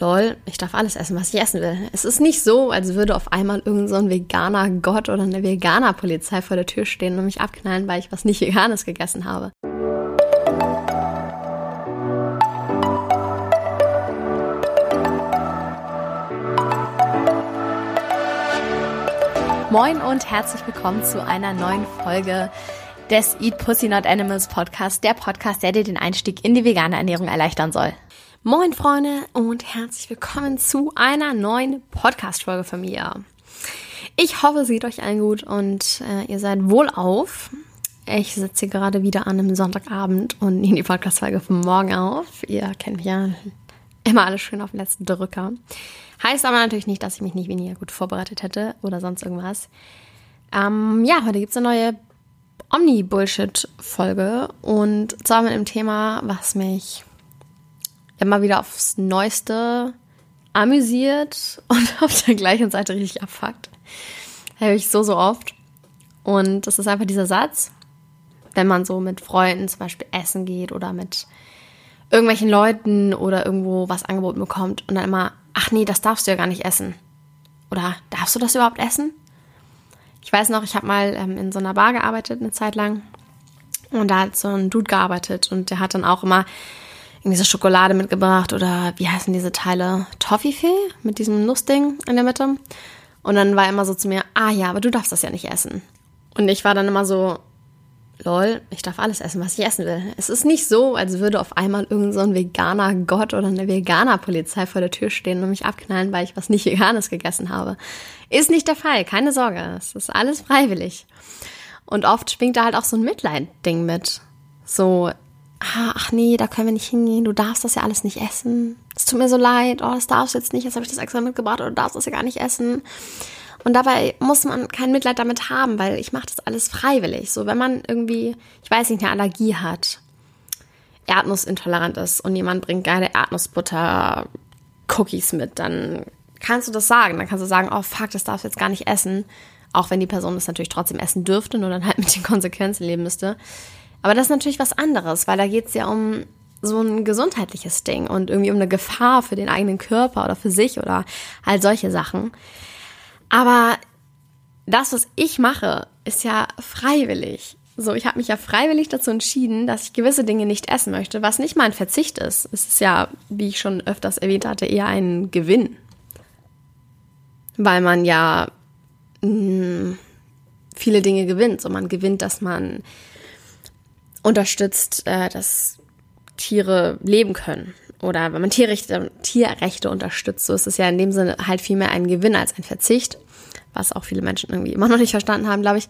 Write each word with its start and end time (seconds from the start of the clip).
lol, 0.00 0.36
ich 0.46 0.58
darf 0.58 0.74
alles 0.74 0.96
essen, 0.96 1.16
was 1.16 1.32
ich 1.32 1.40
essen 1.40 1.60
will. 1.60 1.88
Es 1.92 2.04
ist 2.04 2.20
nicht 2.20 2.42
so, 2.42 2.70
als 2.70 2.94
würde 2.94 3.14
auf 3.14 3.32
einmal 3.32 3.62
irgend 3.64 3.88
so 3.88 4.08
veganer 4.08 4.70
Gott 4.70 5.08
oder 5.08 5.22
eine 5.22 5.42
veganer 5.42 5.92
Polizei 5.92 6.42
vor 6.42 6.56
der 6.56 6.66
Tür 6.66 6.86
stehen 6.86 7.18
und 7.18 7.26
mich 7.26 7.40
abknallen, 7.40 7.86
weil 7.86 8.00
ich 8.00 8.10
was 8.10 8.24
nicht 8.24 8.40
Veganes 8.40 8.84
gegessen 8.84 9.24
habe. 9.24 9.52
Moin 19.70 20.00
und 20.00 20.28
herzlich 20.28 20.66
willkommen 20.66 21.04
zu 21.04 21.24
einer 21.24 21.52
neuen 21.52 21.86
Folge 22.02 22.50
des 23.08 23.36
Eat 23.40 23.58
Pussy 23.58 23.88
Not 23.88 24.04
Animals 24.04 24.48
Podcast, 24.48 25.04
der 25.04 25.14
Podcast, 25.14 25.62
der 25.62 25.72
dir 25.72 25.84
den 25.84 25.96
Einstieg 25.96 26.44
in 26.44 26.54
die 26.54 26.64
vegane 26.64 26.96
Ernährung 26.96 27.28
erleichtern 27.28 27.70
soll. 27.70 27.92
Moin 28.42 28.72
Freunde 28.72 29.26
und 29.34 29.74
herzlich 29.74 30.08
willkommen 30.08 30.56
zu 30.56 30.92
einer 30.94 31.34
neuen 31.34 31.82
Podcast-Folge 31.90 32.64
von 32.64 32.80
mir. 32.80 33.22
Ich 34.16 34.42
hoffe, 34.42 34.60
es 34.60 34.68
geht 34.68 34.86
euch 34.86 35.02
allen 35.02 35.20
gut 35.20 35.42
und 35.42 36.00
äh, 36.00 36.24
ihr 36.24 36.38
seid 36.38 36.70
wohlauf. 36.70 37.50
Ich 38.06 38.34
sitze 38.34 38.60
hier 38.60 38.70
gerade 38.70 39.02
wieder 39.02 39.26
an 39.26 39.38
einem 39.38 39.54
Sonntagabend 39.54 40.40
und 40.40 40.58
nehme 40.58 40.76
die 40.76 40.82
Podcast-Folge 40.82 41.40
von 41.40 41.60
morgen 41.60 41.92
auf. 41.92 42.42
Ihr 42.48 42.72
kennt 42.78 42.96
mich 42.96 43.04
ja 43.04 43.28
immer 44.04 44.24
alles 44.24 44.40
schön 44.40 44.62
auf 44.62 44.70
den 44.70 44.80
letzten 44.80 45.04
Drücker. 45.04 45.52
Heißt 46.22 46.46
aber 46.46 46.60
natürlich 46.60 46.86
nicht, 46.86 47.02
dass 47.02 47.16
ich 47.16 47.20
mich 47.20 47.34
nicht 47.34 47.50
weniger 47.50 47.74
gut 47.74 47.90
vorbereitet 47.90 48.42
hätte 48.42 48.74
oder 48.80 49.02
sonst 49.02 49.22
irgendwas. 49.22 49.68
Ähm, 50.50 51.04
ja, 51.04 51.26
heute 51.26 51.40
gibt 51.40 51.50
es 51.50 51.58
eine 51.58 51.68
neue 51.68 51.94
Omni-Bullshit-Folge 52.72 54.48
und 54.62 55.26
zwar 55.26 55.42
mit 55.42 55.52
einem 55.52 55.66
Thema, 55.66 56.22
was 56.24 56.54
mich 56.54 57.04
immer 58.20 58.42
wieder 58.42 58.60
aufs 58.60 58.98
Neueste 58.98 59.94
amüsiert 60.52 61.62
und 61.68 62.02
auf 62.02 62.22
der 62.22 62.34
gleichen 62.34 62.70
Seite 62.70 62.94
richtig 62.94 63.22
abfuckt. 63.22 63.70
Habe 64.60 64.74
ich 64.74 64.88
so, 64.88 65.02
so 65.02 65.16
oft. 65.16 65.54
Und 66.22 66.66
das 66.66 66.78
ist 66.78 66.86
einfach 66.86 67.06
dieser 67.06 67.26
Satz, 67.26 67.72
wenn 68.54 68.66
man 68.66 68.84
so 68.84 69.00
mit 69.00 69.20
Freunden 69.20 69.68
zum 69.68 69.78
Beispiel 69.78 70.06
essen 70.12 70.44
geht 70.44 70.70
oder 70.70 70.92
mit 70.92 71.26
irgendwelchen 72.10 72.48
Leuten 72.48 73.14
oder 73.14 73.46
irgendwo 73.46 73.88
was 73.88 74.04
angeboten 74.04 74.40
bekommt 74.40 74.84
und 74.88 74.96
dann 74.96 75.04
immer, 75.04 75.32
ach 75.54 75.70
nee, 75.70 75.84
das 75.84 76.00
darfst 76.00 76.26
du 76.26 76.32
ja 76.32 76.36
gar 76.36 76.46
nicht 76.46 76.64
essen. 76.64 76.94
Oder 77.70 77.96
darfst 78.10 78.34
du 78.34 78.38
das 78.38 78.54
überhaupt 78.54 78.78
essen? 78.78 79.12
Ich 80.22 80.32
weiß 80.32 80.48
noch, 80.50 80.62
ich 80.64 80.74
habe 80.74 80.86
mal 80.86 81.14
ähm, 81.16 81.38
in 81.38 81.52
so 81.52 81.58
einer 81.58 81.74
Bar 81.74 81.92
gearbeitet 81.92 82.40
eine 82.40 82.50
Zeit 82.50 82.74
lang 82.74 83.02
und 83.90 84.08
da 84.08 84.20
hat 84.20 84.36
so 84.36 84.48
ein 84.48 84.70
Dude 84.70 84.84
gearbeitet 84.84 85.50
und 85.50 85.70
der 85.70 85.78
hat 85.78 85.94
dann 85.94 86.04
auch 86.04 86.22
immer 86.22 86.44
irgendwie 87.20 87.36
so 87.36 87.44
Schokolade 87.44 87.94
mitgebracht 87.94 88.52
oder 88.52 88.94
wie 88.96 89.08
heißen 89.08 89.32
diese 89.32 89.52
Teile? 89.52 90.06
Toffifee 90.18 90.68
mit 91.02 91.18
diesem 91.18 91.44
Nussding 91.44 91.98
in 92.08 92.14
der 92.14 92.24
Mitte. 92.24 92.56
Und 93.22 93.34
dann 93.34 93.56
war 93.56 93.64
er 93.64 93.70
immer 93.70 93.84
so 93.84 93.94
zu 93.94 94.08
mir, 94.08 94.24
ah 94.34 94.50
ja, 94.50 94.70
aber 94.70 94.80
du 94.80 94.90
darfst 94.90 95.12
das 95.12 95.22
ja 95.22 95.30
nicht 95.30 95.50
essen. 95.50 95.82
Und 96.36 96.48
ich 96.48 96.64
war 96.64 96.74
dann 96.74 96.88
immer 96.88 97.04
so, 97.04 97.38
lol, 98.24 98.62
ich 98.70 98.82
darf 98.82 98.98
alles 98.98 99.20
essen, 99.20 99.40
was 99.42 99.58
ich 99.58 99.66
essen 99.66 99.84
will. 99.84 100.02
Es 100.16 100.30
ist 100.30 100.44
nicht 100.44 100.66
so, 100.66 100.94
als 100.94 101.18
würde 101.18 101.40
auf 101.40 101.56
einmal 101.56 101.86
irgend 101.88 102.14
so 102.14 102.34
veganer 102.34 102.94
Gott 102.94 103.34
oder 103.34 103.48
eine 103.48 103.68
veganer 103.68 104.18
Polizei 104.18 104.66
vor 104.66 104.80
der 104.80 104.90
Tür 104.90 105.10
stehen 105.10 105.42
und 105.42 105.50
mich 105.50 105.66
abknallen, 105.66 106.12
weil 106.12 106.24
ich 106.24 106.36
was 106.36 106.48
nicht 106.48 106.66
Veganes 106.66 107.10
gegessen 107.10 107.50
habe. 107.50 107.76
Ist 108.30 108.50
nicht 108.50 108.68
der 108.68 108.76
Fall, 108.76 109.04
keine 109.04 109.32
Sorge. 109.32 109.74
Es 109.76 109.94
ist 109.94 110.10
alles 110.10 110.40
freiwillig. 110.40 111.06
Und 111.84 112.04
oft 112.04 112.30
schwingt 112.30 112.56
da 112.56 112.64
halt 112.64 112.76
auch 112.76 112.84
so 112.84 112.96
ein 112.96 113.02
Mitleid-Ding 113.02 113.84
mit. 113.84 114.20
So, 114.64 115.10
Ah, 115.60 115.92
ach 115.94 116.10
nee, 116.10 116.38
da 116.38 116.46
können 116.46 116.68
wir 116.68 116.72
nicht 116.72 116.88
hingehen, 116.88 117.24
du 117.24 117.32
darfst 117.32 117.64
das 117.64 117.74
ja 117.74 117.82
alles 117.82 118.02
nicht 118.02 118.16
essen. 118.16 118.76
Es 118.96 119.04
tut 119.04 119.18
mir 119.18 119.28
so 119.28 119.36
leid, 119.36 119.82
oh, 119.82 119.94
das 119.94 120.06
darfst 120.06 120.34
du 120.34 120.38
jetzt 120.38 120.54
nicht, 120.54 120.64
jetzt 120.64 120.74
habe 120.74 120.84
ich 120.84 120.90
das 120.90 120.98
extra 120.98 121.20
mitgebracht, 121.20 121.60
oder 121.60 121.68
du 121.68 121.74
darfst 121.74 121.96
das 121.96 122.06
ja 122.06 122.12
gar 122.12 122.22
nicht 122.22 122.38
essen. 122.38 122.82
Und 123.62 123.74
dabei 123.74 124.14
muss 124.20 124.44
man 124.44 124.68
kein 124.68 124.90
Mitleid 124.90 125.18
damit 125.18 125.50
haben, 125.50 125.78
weil 125.78 125.98
ich 125.98 126.14
mache 126.14 126.26
das 126.26 126.40
alles 126.40 126.68
freiwillig. 126.68 127.30
So, 127.30 127.44
wenn 127.44 127.58
man 127.58 127.82
irgendwie, 127.86 128.36
ich 128.62 128.70
weiß 128.70 128.88
nicht, 128.88 129.02
eine 129.02 129.10
Allergie 129.10 129.54
hat, 129.54 130.00
erdnussintolerant 131.06 131.96
ist 131.96 132.20
und 132.20 132.36
jemand 132.36 132.64
bringt 132.64 132.84
geile 132.84 133.10
Erdnussbutter 133.12 134.28
Cookies 134.96 135.32
mit, 135.32 135.58
dann 135.58 136.06
kannst 136.40 136.68
du 136.68 136.72
das 136.72 136.88
sagen. 136.88 137.18
Dann 137.18 137.28
kannst 137.28 137.42
du 137.42 137.48
sagen, 137.48 137.68
oh 137.70 137.82
fuck, 137.82 138.10
das 138.10 138.24
darfst 138.24 138.44
du 138.44 138.48
jetzt 138.48 138.58
gar 138.58 138.68
nicht 138.68 138.86
essen. 138.86 139.24
Auch 139.72 139.90
wenn 139.90 140.00
die 140.00 140.06
Person 140.06 140.34
das 140.34 140.46
natürlich 140.46 140.68
trotzdem 140.68 140.98
essen 140.98 141.24
dürfte, 141.24 141.58
nur 141.58 141.70
dann 141.70 141.84
halt 141.84 141.98
mit 141.98 142.14
den 142.16 142.22
Konsequenzen 142.22 142.84
leben 142.84 143.02
müsste. 143.02 143.36
Aber 144.02 144.14
das 144.14 144.26
ist 144.26 144.30
natürlich 144.30 144.58
was 144.58 144.76
anderes, 144.76 145.26
weil 145.26 145.36
da 145.36 145.46
geht 145.46 145.66
es 145.66 145.74
ja 145.74 145.86
um 145.86 146.24
so 146.62 146.80
ein 146.80 147.04
gesundheitliches 147.04 147.84
Ding 147.84 148.06
und 148.06 148.30
irgendwie 148.30 148.50
um 148.50 148.56
eine 148.56 148.68
Gefahr 148.68 149.22
für 149.22 149.36
den 149.36 149.48
eigenen 149.48 149.78
Körper 149.78 150.24
oder 150.24 150.36
für 150.36 150.50
sich 150.50 150.78
oder 150.78 151.04
halt 151.44 151.62
solche 151.62 151.90
Sachen. 151.90 152.32
Aber 153.28 153.76
das, 154.66 154.92
was 154.92 155.08
ich 155.16 155.38
mache, 155.38 155.86
ist 156.04 156.24
ja 156.24 156.48
freiwillig. 156.58 157.56
So, 157.76 157.94
ich 157.94 158.04
habe 158.04 158.18
mich 158.18 158.28
ja 158.28 158.36
freiwillig 158.36 158.88
dazu 158.88 159.10
entschieden, 159.10 159.66
dass 159.66 159.84
ich 159.84 159.92
gewisse 159.94 160.24
Dinge 160.24 160.44
nicht 160.44 160.70
essen 160.70 160.90
möchte, 160.90 161.22
was 161.22 161.38
nicht 161.38 161.56
mein 161.56 161.72
Verzicht 161.72 162.18
ist. 162.18 162.48
Es 162.52 162.66
ist 162.66 162.80
ja, 162.80 163.08
wie 163.30 163.48
ich 163.48 163.58
schon 163.58 163.80
öfters 163.86 164.18
erwähnt 164.18 164.44
hatte, 164.44 164.66
eher 164.66 164.86
ein 164.86 165.30
Gewinn. 165.30 165.76
Weil 167.56 167.80
man 167.80 168.04
ja 168.04 168.48
mh, 169.22 169.28
hm, 169.28 169.98
viele 170.74 171.00
Dinge 171.00 171.24
gewinnt. 171.24 171.62
So, 171.62 171.70
man 171.70 171.88
gewinnt, 171.88 172.20
dass 172.20 172.42
man 172.42 172.82
unterstützt, 174.22 175.02
äh, 175.06 175.28
dass 175.28 175.78
Tiere 176.36 176.98
leben 177.02 177.32
können. 177.32 177.74
Oder 178.00 178.32
wenn 178.32 178.40
man 178.40 178.50
Tierrechte, 178.50 179.10
Tierrechte 179.22 179.90
unterstützt, 179.90 180.46
so 180.46 180.54
ist 180.54 180.66
es 180.66 180.78
ja 180.78 180.88
in 180.88 180.98
dem 180.98 181.12
Sinne 181.12 181.36
halt 181.46 181.60
viel 181.60 181.76
mehr 181.76 181.90
ein 181.90 182.06
Gewinn 182.06 182.34
als 182.34 182.56
ein 182.56 182.62
Verzicht, 182.62 183.18
was 183.74 183.92
auch 183.92 184.04
viele 184.04 184.22
Menschen 184.22 184.50
irgendwie 184.50 184.72
immer 184.72 184.88
noch 184.88 184.98
nicht 184.98 185.10
verstanden 185.10 185.48
haben, 185.48 185.62
glaube 185.62 185.78
ich. 185.78 185.88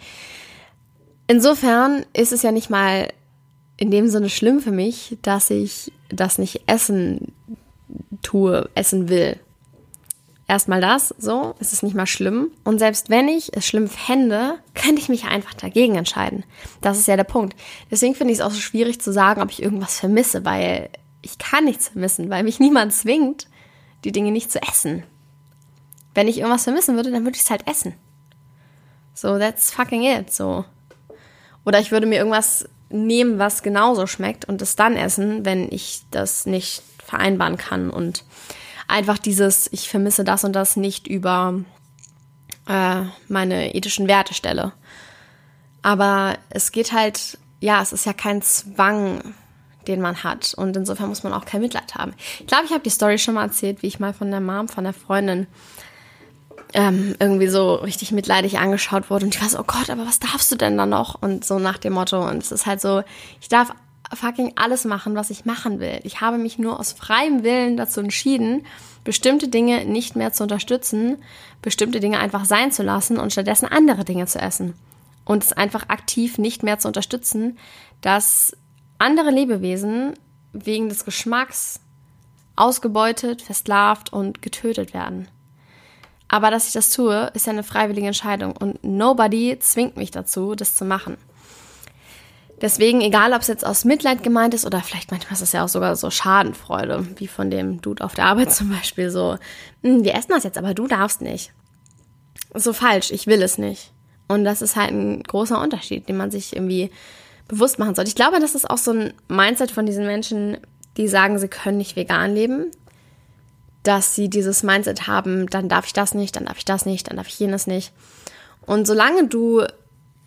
Insofern 1.27 2.05
ist 2.13 2.33
es 2.33 2.43
ja 2.43 2.51
nicht 2.51 2.71
mal 2.71 3.09
in 3.77 3.91
dem 3.91 4.09
Sinne 4.09 4.29
schlimm 4.29 4.61
für 4.61 4.73
mich, 4.73 5.17
dass 5.23 5.51
ich 5.51 5.93
das 6.09 6.39
nicht 6.39 6.63
essen 6.67 7.33
tue, 8.23 8.69
essen 8.75 9.09
will 9.09 9.39
erstmal 10.51 10.81
das, 10.81 11.15
so, 11.17 11.55
es 11.61 11.73
ist 11.73 11.83
nicht 11.83 11.95
mal 11.95 12.07
schlimm. 12.07 12.51
Und 12.65 12.79
selbst 12.79 13.09
wenn 13.09 13.29
ich 13.29 13.57
es 13.57 13.67
schlimm 13.67 13.89
fände, 13.89 14.59
könnte 14.75 15.01
ich 15.01 15.09
mich 15.09 15.25
einfach 15.25 15.55
dagegen 15.55 15.95
entscheiden. 15.95 16.45
Das 16.81 16.99
ist 16.99 17.09
ja 17.09 17.17
der 17.17 17.25
Punkt. 17.25 17.57
Deswegen 17.91 18.15
finde 18.15 18.33
ich 18.33 18.41
es 18.41 18.45
auch 18.45 18.51
so 18.51 18.61
schwierig 18.61 19.01
zu 19.01 19.13
sagen, 19.13 19.41
ob 19.41 19.51
ich 19.51 19.63
irgendwas 19.63 19.99
vermisse, 19.99 20.45
weil 20.45 20.91
ich 21.23 21.39
kann 21.39 21.65
nichts 21.65 21.89
vermissen, 21.89 22.31
weil 22.31 22.43
mich 22.43 22.61
niemand 22.61 22.93
zwingt, 22.93 23.47
die 24.05 24.13
Dinge 24.13 24.33
nicht 24.33 24.51
zu 24.51 24.61
essen. 24.63 25.05
Wenn 26.15 26.29
ich 26.29 26.39
irgendwas 26.39 26.65
vermissen 26.65 26.97
würde, 26.97 27.13
dann 27.13 27.25
würde 27.25 27.37
ich 27.37 27.43
es 27.43 27.51
halt 27.51 27.67
essen. 27.69 27.95
So, 29.15 29.39
that's 29.39 29.71
fucking 29.71 30.03
it, 30.03 30.33
so. 30.33 30.65
Oder 31.65 31.79
ich 31.79 31.93
würde 31.93 32.07
mir 32.07 32.17
irgendwas 32.17 32.69
nehmen, 32.89 33.39
was 33.39 33.63
genauso 33.63 34.07
schmeckt 34.07 34.47
und 34.47 34.61
es 34.63 34.75
dann 34.75 34.97
essen, 34.97 35.45
wenn 35.45 35.71
ich 35.71 36.03
das 36.11 36.47
nicht 36.47 36.83
vereinbaren 37.05 37.57
kann 37.57 37.91
und 37.91 38.25
einfach 38.91 39.19
dieses, 39.19 39.69
ich 39.73 39.89
vermisse 39.89 40.25
das 40.25 40.45
und 40.45 40.53
das 40.53 40.77
nicht 40.77 41.07
über 41.07 41.61
äh, 42.69 43.03
meine 43.29 43.75
ethischen 43.75 44.09
Werte 44.09 44.35
stelle. 44.35 44.73
Aber 45.83 46.37
es 46.51 46.73
geht 46.73 46.93
halt, 46.93 47.39
ja, 47.61 47.81
es 47.81 47.93
ist 47.93 48.07
ja 48.07 48.13
kein 48.13 48.43
Zwang, 48.43 49.35
den 49.87 50.01
man 50.01 50.23
hat. 50.23 50.55
Und 50.55 50.77
insofern 50.77 51.09
muss 51.09 51.23
man 51.23 51.33
auch 51.33 51.45
kein 51.45 51.63
Mitleid 51.63 51.95
haben. 51.95 52.13
Ich 52.39 52.47
glaube, 52.47 52.65
ich 52.67 52.73
habe 52.73 52.83
die 52.83 52.91
Story 52.91 53.19
schon 53.19 53.35
mal 53.35 53.45
erzählt, 53.45 53.83
wie 53.83 53.87
ich 53.87 54.01
mal 54.01 54.13
von 54.13 54.31
der 54.31 54.41
Mom, 54.41 54.69
von 54.69 54.85
der 54.85 54.93
Freundin, 54.93 55.47
ähm, 56.73 57.17
irgendwie 57.19 57.49
so 57.49 57.75
richtig 57.75 58.13
mitleidig 58.13 58.59
angeschaut 58.59 59.11
wurde. 59.11 59.25
Und 59.25 59.35
ich 59.35 59.41
war 59.41 59.49
so, 59.49 59.59
oh 59.59 59.65
Gott, 59.67 59.91
aber 59.91 60.07
was 60.07 60.21
darfst 60.21 60.53
du 60.53 60.57
denn 60.57 60.77
da 60.77 60.87
noch? 60.87 61.21
Und 61.21 61.45
so 61.45 61.59
nach 61.59 61.79
dem 61.79 61.95
Motto. 61.95 62.29
Und 62.29 62.43
es 62.43 62.53
ist 62.53 62.67
halt 62.67 62.81
so, 62.81 63.03
ich 63.41 63.49
darf 63.49 63.73
fucking 64.13 64.53
alles 64.57 64.85
machen, 64.85 65.15
was 65.15 65.31
ich 65.31 65.45
machen 65.45 65.81
will. 65.81 66.01
Ich 66.03 66.21
habe 66.21 66.39
mich 66.39 66.59
nur 66.59 66.79
aus 66.81 66.93
freiem 66.93 67.43
Willen 67.43 67.77
dazu 67.77 68.01
entschieden, 68.01 68.67
bestimmte 69.05 69.49
Dinge 69.49 69.85
nicht 69.85 70.17
mehr 70.17 70.33
zu 70.33 70.43
unterstützen, 70.43 71.23
bestimmte 71.63 72.01
Dinge 72.01 72.19
einfach 72.19 72.45
sein 72.45 72.73
zu 72.73 72.83
lassen 72.83 73.19
und 73.19 73.33
stattdessen 73.33 73.67
andere 73.67 74.05
Dinge 74.05 74.27
zu 74.27 74.39
essen. 74.39 74.75
Und 75.25 75.45
es 75.45 75.53
einfach 75.53 75.89
aktiv 75.89 76.39
nicht 76.39 76.63
mehr 76.63 76.79
zu 76.79 76.89
unterstützen, 76.89 77.59
dass 78.01 78.57
andere 78.99 79.31
Lebewesen 79.31 80.15
wegen 80.53 80.89
des 80.89 81.05
Geschmacks 81.05 81.81
ausgebeutet, 82.57 83.43
versklavt 83.43 84.13
und 84.13 84.43
getötet 84.43 84.93
werden. 84.93 85.29
Aber 86.29 86.51
dass 86.51 86.67
ich 86.69 86.73
das 86.73 86.91
tue, 86.91 87.31
ist 87.35 87.47
ja 87.47 87.53
eine 87.53 87.63
freiwillige 87.63 88.07
Entscheidung 88.07 88.57
und 88.57 88.83
nobody 88.85 89.59
zwingt 89.59 89.97
mich 89.97 90.11
dazu, 90.11 90.55
das 90.55 90.77
zu 90.77 90.85
machen. 90.85 91.17
Deswegen, 92.61 93.01
egal 93.01 93.33
ob 93.33 93.41
es 93.41 93.47
jetzt 93.47 93.65
aus 93.65 93.85
Mitleid 93.85 94.23
gemeint 94.23 94.53
ist 94.53 94.67
oder 94.67 94.81
vielleicht 94.81 95.11
manchmal 95.11 95.33
ist 95.33 95.41
es 95.41 95.53
ja 95.53 95.65
auch 95.65 95.69
sogar 95.69 95.97
so 95.97 96.11
Schadenfreude, 96.11 97.07
wie 97.17 97.27
von 97.27 97.51
dem 97.51 97.81
Dude 97.81 98.05
auf 98.05 98.15
der 98.15 98.27
Arbeit 98.27 98.53
zum 98.55 98.71
Beispiel 98.71 99.11
so, 99.11 99.39
hm, 99.83 100.05
wir 100.05 100.15
essen 100.15 100.31
das 100.31 100.45
jetzt, 100.45 100.59
aber 100.59 100.75
du 100.75 100.87
darfst 100.87 101.23
nicht. 101.23 101.53
So 102.55 102.73
falsch, 102.73 103.11
ich 103.11 103.27
will 103.27 103.43
es 103.43 103.59
nicht. 103.59 103.93
Und 104.29 104.45
das 104.45 104.63
ist 104.63 104.77
halt 104.77 104.91
ein 104.91 105.23
großer 105.23 105.61
Unterschied, 105.61 106.09
den 106.09 106.17
man 106.17 106.31
sich 106.31 106.55
irgendwie 106.55 106.91
bewusst 107.49 107.79
machen 107.79 107.95
sollte. 107.95 108.09
Ich 108.09 108.15
glaube, 108.15 108.39
das 108.41 108.55
ist 108.55 108.69
auch 108.69 108.79
so 108.79 108.93
ein 108.93 109.13
Mindset 109.29 109.71
von 109.71 109.87
diesen 109.87 110.07
Menschen, 110.07 110.59
die 110.97 111.09
sagen, 111.09 111.39
sie 111.39 111.49
können 111.49 111.79
nicht 111.79 111.97
vegan 111.97 112.35
leben. 112.35 112.71
dass 113.83 114.15
sie 114.15 114.29
dieses 114.29 114.63
Mindset 114.63 115.07
haben, 115.07 115.47
dann 115.49 115.71
darf 115.71 115.87
ich 115.87 115.95
das 115.95 116.13
nicht, 116.13 116.37
dann 116.37 116.45
darf 116.45 116.59
ich 116.59 116.67
das 116.67 116.85
nicht, 116.85 117.09
dann 117.09 117.17
darf 117.17 117.29
ich 117.29 117.39
jenes 117.39 117.67
nicht. 117.67 117.93
Und 118.67 118.87
solange 118.87 119.27
du 119.27 119.65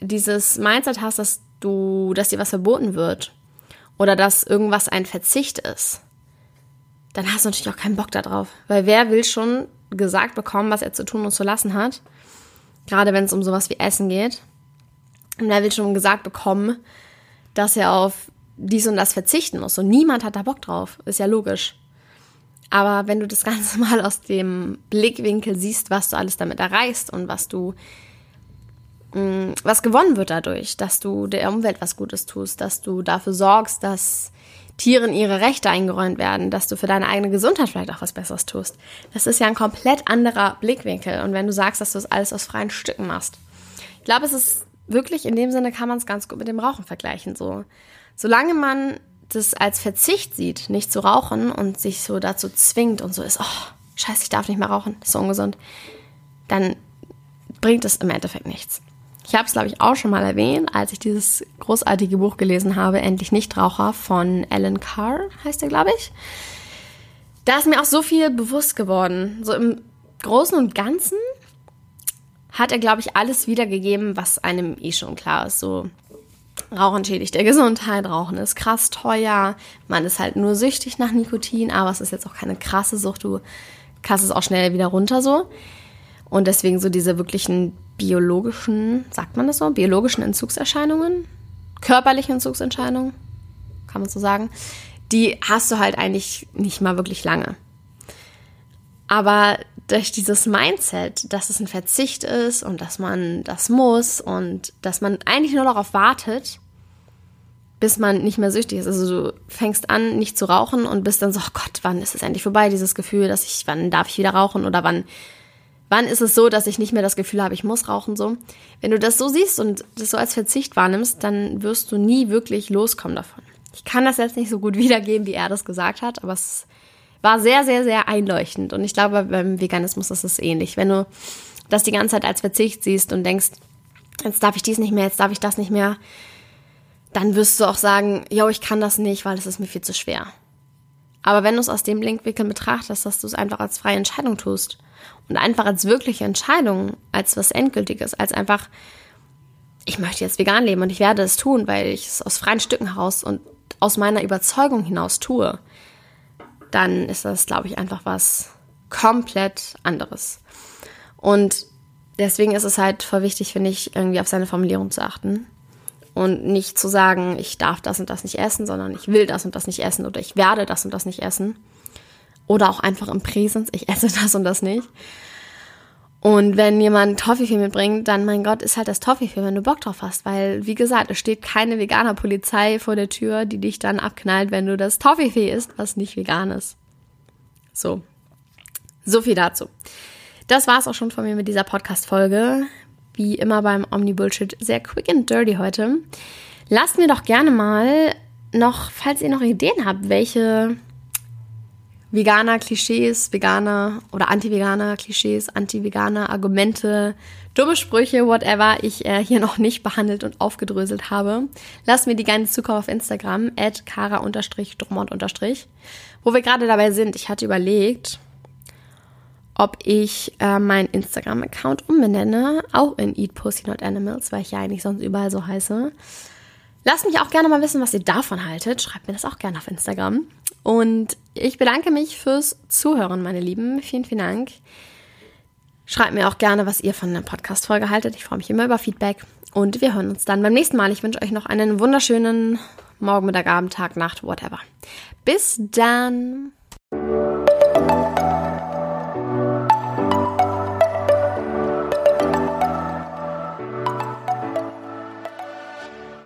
dieses 0.02 0.58
Mindset 0.58 1.02
hast, 1.02 1.20
dass 1.20 1.42
du, 1.64 2.14
dass 2.14 2.30
dir 2.30 2.40
was 2.40 2.50
verboten 2.50 2.94
wird 2.94 3.34
oder 3.98 4.16
dass 4.16 4.44
irgendwas 4.44 4.90
ein 4.90 5.06
Verzicht 5.06 5.60
ist, 5.60 6.02
dann 7.14 7.32
hast 7.32 7.46
du 7.46 7.50
natürlich 7.50 7.70
auch 7.70 7.80
keinen 7.80 7.96
Bock 7.96 8.12
darauf. 8.12 8.50
Weil 8.68 8.86
wer 8.86 9.10
will 9.10 9.24
schon 9.24 9.68
gesagt 9.92 10.36
bekommen, 10.36 10.72
was 10.72 10.82
er 10.82 10.94
zu 10.94 11.06
tun 11.06 11.24
und 11.26 11.32
zu 11.32 11.44
lassen 11.44 11.74
hat? 11.74 12.02
Gerade 12.88 13.14
wenn 13.14 13.26
es 13.26 13.34
um 13.34 13.44
sowas 13.44 13.70
wie 13.70 13.80
Essen 13.80 14.10
geht. 14.10 14.42
Und 15.40 15.50
wer 15.50 15.64
will 15.64 15.72
schon 15.72 15.94
gesagt 15.94 16.24
bekommen, 16.24 16.78
dass 17.54 17.78
er 17.78 17.92
auf 17.92 18.32
dies 18.58 18.88
und 18.88 18.98
das 18.98 19.14
verzichten 19.14 19.60
muss. 19.60 19.78
Und 19.78 19.88
niemand 19.88 20.24
hat 20.24 20.36
da 20.36 20.44
Bock 20.44 20.62
drauf. 20.62 21.00
Ist 21.06 21.20
ja 21.20 21.26
logisch. 21.26 21.76
Aber 22.70 23.08
wenn 23.08 23.20
du 23.20 23.28
das 23.28 23.44
Ganze 23.46 23.80
mal 23.80 24.02
aus 24.02 24.22
dem 24.22 24.80
Blickwinkel 24.90 25.56
siehst, 25.56 25.92
was 25.92 26.10
du 26.10 26.18
alles 26.18 26.38
damit 26.38 26.60
erreichst 26.60 27.14
und 27.14 27.28
was 27.28 27.48
du, 27.48 27.76
was 29.14 29.84
gewonnen 29.84 30.18
wird 30.18 30.30
dadurch, 30.30 30.78
dass 30.78 31.00
du 31.00 31.28
der 31.28 31.50
Umwelt 31.50 31.82
was 31.82 31.96
Gutes 31.96 32.26
tust, 32.26 32.62
dass 32.62 32.82
du 32.82 33.02
dafür 33.02 33.34
sorgst, 33.34 33.84
dass 33.84 34.32
Tieren 34.78 35.14
ihre 35.14 35.40
Rechte 35.40 35.70
eingeräumt 35.70 36.18
werden, 36.18 36.50
dass 36.50 36.68
du 36.68 36.76
für 36.76 36.88
deine 36.88 37.08
eigene 37.08 37.30
Gesundheit 37.30 37.70
vielleicht 37.70 37.92
auch 37.92 38.02
was 38.02 38.14
Besseres 38.14 38.48
tust. 38.48 38.78
Das 39.14 39.28
ist 39.28 39.40
ja 39.40 39.46
ein 39.46 39.54
komplett 39.54 40.08
anderer 40.08 40.58
Blickwinkel. 40.62 41.22
Und 41.22 41.34
wenn 41.34 41.46
du 41.46 41.54
sagst, 41.54 41.80
dass 41.80 41.92
du 41.92 41.98
das 41.98 42.12
alles 42.12 42.34
aus 42.34 42.46
freien 42.46 42.72
Stücken 42.72 43.06
machst, 43.06 43.38
ich 44.00 44.06
glaube, 44.06 44.26
es 44.26 44.34
ist 44.34 44.66
wirklich 44.88 45.26
in 45.26 45.36
dem 45.36 45.52
Sinne 45.52 45.72
kann 45.72 45.88
man 45.88 46.00
es 46.00 46.06
ganz 46.06 46.28
gut 46.28 46.40
mit 46.40 46.48
dem 46.48 46.60
Rauchen 46.60 46.84
vergleichen. 46.86 47.36
So, 47.36 47.66
solange 48.16 48.56
man 48.56 49.00
das 49.30 49.54
als 49.54 49.80
Verzicht 49.80 50.36
sieht, 50.36 50.70
nicht 50.70 50.92
zu 50.92 51.02
rauchen 51.02 51.52
und 51.52 51.80
sich 51.80 52.02
so 52.02 52.20
dazu 52.20 52.50
zwingt 52.50 53.02
und 53.02 53.14
so 53.14 53.22
ist, 53.22 53.40
oh, 53.40 53.74
scheiße, 53.96 54.24
ich 54.24 54.30
darf 54.30 54.48
nicht 54.48 54.58
mehr 54.58 54.70
rauchen, 54.70 54.98
ist 55.02 55.12
so 55.12 55.20
ungesund, 55.20 55.58
dann 56.48 56.76
bringt 57.62 57.86
es 57.86 57.98
im 57.98 58.10
Endeffekt 58.10 58.48
nichts. 58.48 58.82
Ich 59.26 59.36
habe 59.36 59.46
es, 59.46 59.54
glaube 59.54 59.68
ich, 59.68 59.80
auch 59.80 59.96
schon 59.96 60.12
mal 60.12 60.24
erwähnt, 60.24 60.76
als 60.76 60.92
ich 60.92 61.00
dieses 61.00 61.46
großartige 61.60 62.18
Buch 62.18 62.38
gelesen 62.38 62.76
habe, 62.76 63.00
Endlich 63.02 63.32
Nichtraucher 63.32 63.94
von 63.94 64.46
Alan 64.50 64.80
Carr, 64.80 65.30
heißt 65.44 65.64
er, 65.64 65.70
glaube 65.70 65.92
ich. 65.98 66.12
Da 67.46 67.58
ist 67.58 67.68
mir 67.68 67.82
auch 67.82 67.86
so 67.86 68.02
viel 68.02 68.30
bewusst 68.30 68.76
geworden. 68.76 69.40
So 69.44 69.54
im 69.54 69.82
Großen 70.22 70.58
und 70.58 70.76
Ganzen 70.76 71.18
hat 72.52 72.72
er, 72.72 72.80
glaube 72.80 73.02
ich, 73.02 73.16
alles 73.16 73.48
wiedergegeben, 73.48 74.16
was 74.16 74.44
einem 74.44 74.78
eh 74.80 74.92
schon 74.92 75.16
klar 75.16 75.48
ist. 75.48 75.60
So, 75.60 75.90
Rauchen 76.72 77.04
schädigt 77.04 77.36
der 77.36 77.44
Gesundheit, 77.44 78.06
Rauchen 78.06 78.38
ist 78.38 78.56
krass 78.56 78.90
teuer, 78.90 79.56
man 79.88 80.06
ist 80.06 80.20
halt 80.20 80.36
nur 80.36 80.56
süchtig 80.56 81.00
nach 81.00 81.12
Nikotin, 81.12 81.72
aber 81.72 81.90
es 81.90 82.02
ist 82.02 82.12
jetzt 82.12 82.26
auch 82.26 82.34
keine 82.34 82.56
krasse 82.56 82.98
Sucht, 82.98 83.24
du 83.24 83.40
kannst 84.02 84.24
es 84.24 84.32
auch 84.32 84.44
schnell 84.44 84.74
wieder 84.74 84.88
runter 84.88 85.22
so. 85.22 85.50
Und 86.30 86.48
deswegen 86.48 86.80
so 86.80 86.90
diese 86.90 87.18
wirklichen 87.18 87.78
biologischen, 87.98 89.06
sagt 89.12 89.38
man 89.38 89.48
das 89.48 89.58
so, 89.58 89.70
biologischen 89.70 90.24
Entzugserscheinungen, 90.24 91.26
körperliche 91.82 92.32
Entzugserscheinungen, 92.32 93.14
kann 93.88 94.02
man 94.02 94.10
so 94.10 94.20
sagen, 94.20 94.50
die 95.12 95.38
hast 95.42 95.72
du 95.72 95.78
halt 95.78 95.98
eigentlich 95.98 96.48
nicht 96.54 96.82
mal 96.82 96.98
wirklich 96.98 97.24
lange. 97.24 97.56
Aber 99.08 99.60
durch 99.88 100.12
dieses 100.12 100.46
Mindset, 100.46 101.32
dass 101.32 101.50
es 101.50 101.60
ein 101.60 101.68
Verzicht 101.68 102.24
ist 102.24 102.64
und 102.64 102.82
dass 102.82 103.00
man 103.00 103.44
das 103.44 103.70
muss 103.70 104.22
und 104.22 104.74
dass 104.82 105.02
man 105.02 105.20
eigentlich 105.26 105.54
nur 105.54 105.66
darauf 105.66 105.94
wartet, 105.94 106.60
bis 107.80 107.98
man 107.98 108.24
nicht 108.24 108.38
mehr 108.38 108.50
süchtig 108.50 108.80
ist. 108.80 108.88
Also 108.88 109.32
du 109.32 109.34
fängst 109.50 109.90
an, 109.90 110.18
nicht 110.18 110.38
zu 110.38 110.46
rauchen 110.46 110.86
und 110.86 111.04
bist 111.04 111.22
dann 111.22 111.34
so, 111.34 111.42
oh 111.42 111.50
Gott, 111.54 111.80
wann 111.82 112.02
ist 112.02 112.16
es 112.16 112.22
endlich 112.22 112.42
vorbei, 112.42 112.70
dieses 112.70 112.96
Gefühl, 112.96 113.28
dass 113.28 113.44
ich, 113.44 113.68
wann 113.68 113.92
darf 113.92 114.08
ich 114.08 114.18
wieder 114.18 114.30
rauchen 114.30 114.66
oder 114.66 114.86
wann, 114.86 115.04
wann 115.94 116.08
ist 116.08 116.22
es 116.22 116.34
so, 116.34 116.50
dass 116.50 116.66
ich 116.66 116.80
nicht 116.80 116.92
mehr 116.92 117.04
das 117.04 117.16
Gefühl 117.16 117.44
habe, 117.44 117.54
ich 117.54 117.64
muss 117.64 117.88
rauchen 117.88 118.16
so. 118.16 118.36
Wenn 118.82 118.90
du 118.90 118.98
das 118.98 119.20
so 119.20 119.28
siehst 119.28 119.60
und 119.60 119.86
das 119.96 120.10
so 120.10 120.18
als 120.18 120.34
Verzicht 120.34 120.76
wahrnimmst, 120.76 121.24
dann 121.24 121.62
wirst 121.62 121.92
du 121.92 122.00
nie 122.00 122.30
wirklich 122.30 122.72
loskommen 122.72 123.16
davon. 123.16 123.44
Ich 123.76 123.84
kann 123.84 124.04
das 124.04 124.18
jetzt 124.18 124.36
nicht 124.36 124.50
so 124.50 124.58
gut 124.58 124.76
wiedergeben, 124.84 125.28
wie 125.28 125.36
er 125.36 125.50
das 125.50 125.66
gesagt 125.66 126.02
hat, 126.02 126.24
aber 126.24 126.34
es 126.34 126.66
war 127.22 127.40
sehr, 127.40 127.64
sehr, 127.64 127.84
sehr 127.84 128.08
einleuchtend. 128.08 128.74
Und 128.74 128.84
ich 128.84 128.96
glaube, 128.96 129.26
beim 129.26 129.62
Veganismus 129.62 130.10
ist 130.10 130.24
es 130.24 130.40
ähnlich. 130.40 130.78
Wenn 130.78 130.90
du 130.90 131.06
das 131.70 131.84
die 131.84 131.92
ganze 131.92 132.16
Zeit 132.16 132.26
als 132.26 132.42
Verzicht 132.42 132.84
siehst 132.84 133.14
und 133.14 133.24
denkst, 133.24 133.52
jetzt 134.24 134.42
darf 134.42 134.56
ich 134.56 134.64
dies 134.64 134.80
nicht 134.80 134.94
mehr, 134.94 135.06
jetzt 135.06 135.20
darf 135.20 135.32
ich 135.32 135.40
das 135.40 135.60
nicht 135.60 135.70
mehr, 135.70 135.98
dann 137.14 137.36
wirst 137.36 137.60
du 137.60 137.66
auch 137.66 137.78
sagen, 137.78 138.26
yo, 138.32 138.50
ich 138.50 138.62
kann 138.62 138.82
das 138.82 138.98
nicht, 138.98 139.26
weil 139.26 139.38
es 139.38 139.46
ist 139.46 139.60
mir 139.60 139.68
viel 139.68 139.82
zu 139.82 139.94
schwer. 139.94 140.26
Aber 141.22 141.44
wenn 141.44 141.54
du 141.54 141.62
es 141.62 141.70
aus 141.70 141.84
dem 141.84 142.00
Blinkwinkel 142.00 142.46
betrachtest, 142.46 143.06
dass 143.06 143.20
du 143.20 143.28
es 143.28 143.36
einfach 143.36 143.60
als 143.60 143.78
freie 143.78 143.98
Entscheidung 143.98 144.38
tust 144.38 144.80
und 145.30 145.38
einfach 145.38 145.66
als 145.66 145.86
wirkliche 145.86 146.26
Entscheidung, 146.26 146.98
als 147.12 147.38
was 147.38 147.52
Endgültiges, 147.52 148.14
als 148.14 148.34
einfach, 148.34 148.70
ich 149.86 150.00
möchte 150.00 150.24
jetzt 150.24 150.40
vegan 150.40 150.64
leben 150.66 150.82
und 150.82 150.92
ich 150.92 151.00
werde 151.00 151.22
es 151.24 151.38
tun, 151.38 151.68
weil 151.68 151.88
ich 151.88 152.08
es 152.08 152.22
aus 152.22 152.38
freien 152.38 152.60
Stücken 152.60 152.94
heraus 152.94 153.24
und 153.24 153.42
aus 153.80 153.98
meiner 153.98 154.24
Überzeugung 154.24 154.84
hinaus 154.84 155.20
tue, 155.20 155.60
dann 156.72 157.08
ist 157.10 157.26
das, 157.26 157.46
glaube 157.46 157.68
ich, 157.68 157.78
einfach 157.78 158.02
was 158.04 158.50
komplett 158.90 159.76
anderes. 159.84 160.40
Und 161.18 161.66
deswegen 162.20 162.54
ist 162.54 162.64
es 162.64 162.78
halt 162.78 163.04
voll 163.04 163.22
wichtig, 163.22 163.54
finde 163.54 163.70
ich, 163.70 163.96
irgendwie 163.96 164.20
auf 164.20 164.28
seine 164.28 164.46
Formulierung 164.46 164.92
zu 164.92 165.02
achten 165.02 165.48
und 166.14 166.46
nicht 166.46 166.78
zu 166.78 166.88
sagen, 166.88 167.38
ich 167.40 167.58
darf 167.58 167.82
das 167.82 168.00
und 168.00 168.10
das 168.10 168.24
nicht 168.24 168.38
essen, 168.38 168.66
sondern 168.66 168.92
ich 168.92 169.08
will 169.08 169.26
das 169.26 169.46
und 169.46 169.56
das 169.56 169.68
nicht 169.68 169.80
essen 169.80 170.06
oder 170.06 170.20
ich 170.20 170.36
werde 170.36 170.66
das 170.66 170.86
und 170.86 170.94
das 170.94 171.06
nicht 171.06 171.22
essen. 171.22 171.56
Oder 172.54 172.70
auch 172.70 172.80
einfach 172.80 173.08
im 173.08 173.22
Präsens, 173.22 173.70
ich 173.72 173.90
esse 173.90 174.08
das 174.22 174.36
und 174.36 174.44
das 174.44 174.62
nicht. 174.62 174.88
Und 176.20 176.56
wenn 176.56 176.80
jemand 176.80 177.20
Toffifee 177.20 177.58
mitbringt, 177.58 178.08
dann, 178.08 178.24
mein 178.24 178.46
Gott, 178.46 178.62
ist 178.62 178.78
halt 178.78 178.88
das 178.88 179.02
Toffifee, 179.02 179.44
wenn 179.44 179.56
du 179.56 179.62
Bock 179.62 179.82
drauf 179.82 180.02
hast. 180.02 180.24
Weil, 180.24 180.66
wie 180.66 180.76
gesagt, 180.76 181.12
es 181.12 181.18
steht 181.18 181.42
keine 181.42 181.80
Veganer-Polizei 181.80 182.80
vor 182.80 182.96
der 182.96 183.10
Tür, 183.10 183.44
die 183.46 183.58
dich 183.58 183.80
dann 183.80 184.00
abknallt, 184.00 184.52
wenn 184.52 184.68
du 184.68 184.78
das 184.78 185.00
Toffifee 185.00 185.52
isst, 185.52 185.72
was 185.78 185.98
nicht 185.98 186.16
vegan 186.16 186.52
ist. 186.52 186.78
So. 187.74 188.02
So 189.04 189.22
viel 189.22 189.36
dazu. 189.36 189.68
Das 190.48 190.68
war's 190.68 190.88
auch 190.88 190.94
schon 190.94 191.12
von 191.12 191.26
mir 191.26 191.36
mit 191.36 191.50
dieser 191.50 191.66
Podcast-Folge 191.66 192.68
wie 193.16 193.36
immer 193.36 193.62
beim 193.62 193.86
Omni-Bullshit 193.90 194.58
sehr 194.60 194.80
quick 194.80 195.10
and 195.10 195.30
dirty 195.30 195.56
heute. 195.56 195.98
Lasst 196.70 196.98
mir 196.98 197.08
doch 197.08 197.24
gerne 197.24 197.52
mal 197.52 198.16
noch, 198.54 198.92
falls 198.92 199.22
ihr 199.22 199.30
noch 199.30 199.42
Ideen 199.42 199.86
habt, 199.86 200.10
welche 200.10 200.78
veganer 202.14 202.60
Klischees, 202.60 203.34
veganer 203.34 204.04
oder 204.12 204.30
anti-veganer 204.30 204.96
Klischees, 204.98 205.50
anti-veganer 205.50 206.30
Argumente, 206.30 207.16
dumme 207.56 207.76
Sprüche, 207.76 208.28
whatever, 208.28 208.78
ich 208.84 209.04
äh, 209.06 209.26
hier 209.26 209.40
noch 209.40 209.58
nicht 209.58 209.82
behandelt 209.82 210.24
und 210.24 210.40
aufgedröselt 210.40 211.10
habe. 211.10 211.46
Lasst 211.86 212.06
mir 212.06 212.16
die 212.16 212.24
gerne 212.24 212.46
zukommen 212.46 212.78
auf 212.78 212.88
Instagram, 212.88 213.52
at 213.58 213.88
kara-drummond- 213.88 215.68
wo 216.24 216.34
wir 216.34 216.42
gerade 216.42 216.68
dabei 216.68 216.92
sind. 216.92 217.16
Ich 217.16 217.30
hatte 217.30 217.46
überlegt, 217.46 218.20
ob 219.56 219.78
ich 219.84 220.34
äh, 220.40 220.60
meinen 220.60 220.90
Instagram-Account 220.90 221.90
umbenenne, 221.90 222.64
auch 222.74 222.96
in 223.00 223.16
Eat 223.18 223.34
Pussy 223.34 223.68
Not 223.68 223.82
Animals, 223.82 224.32
weil 224.32 224.42
ich 224.42 224.52
ja 224.52 224.60
eigentlich 224.60 224.84
sonst 224.84 225.02
überall 225.02 225.32
so 225.32 225.48
heiße. 225.48 225.92
Lasst 226.86 227.06
mich 227.06 227.20
auch 227.20 227.30
gerne 227.30 227.50
mal 227.50 227.62
wissen, 227.62 227.82
was 227.82 227.94
ihr 227.94 228.02
davon 228.02 228.46
haltet. 228.46 228.82
Schreibt 228.84 229.08
mir 229.08 229.14
das 229.14 229.26
auch 229.26 229.40
gerne 229.40 229.58
auf 229.58 229.68
Instagram. 229.68 230.28
Und 230.64 231.18
ich 231.34 231.58
bedanke 231.58 231.92
mich 231.92 232.18
fürs 232.18 232.58
Zuhören, 232.70 233.22
meine 233.22 233.42
Lieben. 233.42 233.82
Vielen, 233.82 234.06
vielen 234.06 234.20
Dank. 234.20 234.52
Schreibt 235.86 236.14
mir 236.14 236.28
auch 236.28 236.38
gerne, 236.38 236.66
was 236.66 236.80
ihr 236.80 236.94
von 236.94 237.14
der 237.14 237.22
Podcast-Folge 237.22 237.90
haltet. 237.90 238.16
Ich 238.16 238.24
freue 238.24 238.38
mich 238.38 238.50
immer 238.50 238.66
über 238.66 238.78
Feedback. 238.78 239.18
Und 239.54 239.82
wir 239.82 239.94
hören 239.94 240.10
uns 240.10 240.26
dann 240.26 240.42
beim 240.42 240.54
nächsten 240.54 240.78
Mal. 240.78 240.92
Ich 240.92 241.04
wünsche 241.04 241.22
euch 241.22 241.32
noch 241.32 241.46
einen 241.46 241.80
wunderschönen 241.80 242.58
Morgen, 243.00 243.26
Mittag, 243.26 243.48
Abend, 243.48 243.74
Tag, 243.74 243.98
Nacht, 243.98 244.24
whatever. 244.24 244.60
Bis 245.26 245.58
dann. 245.60 246.54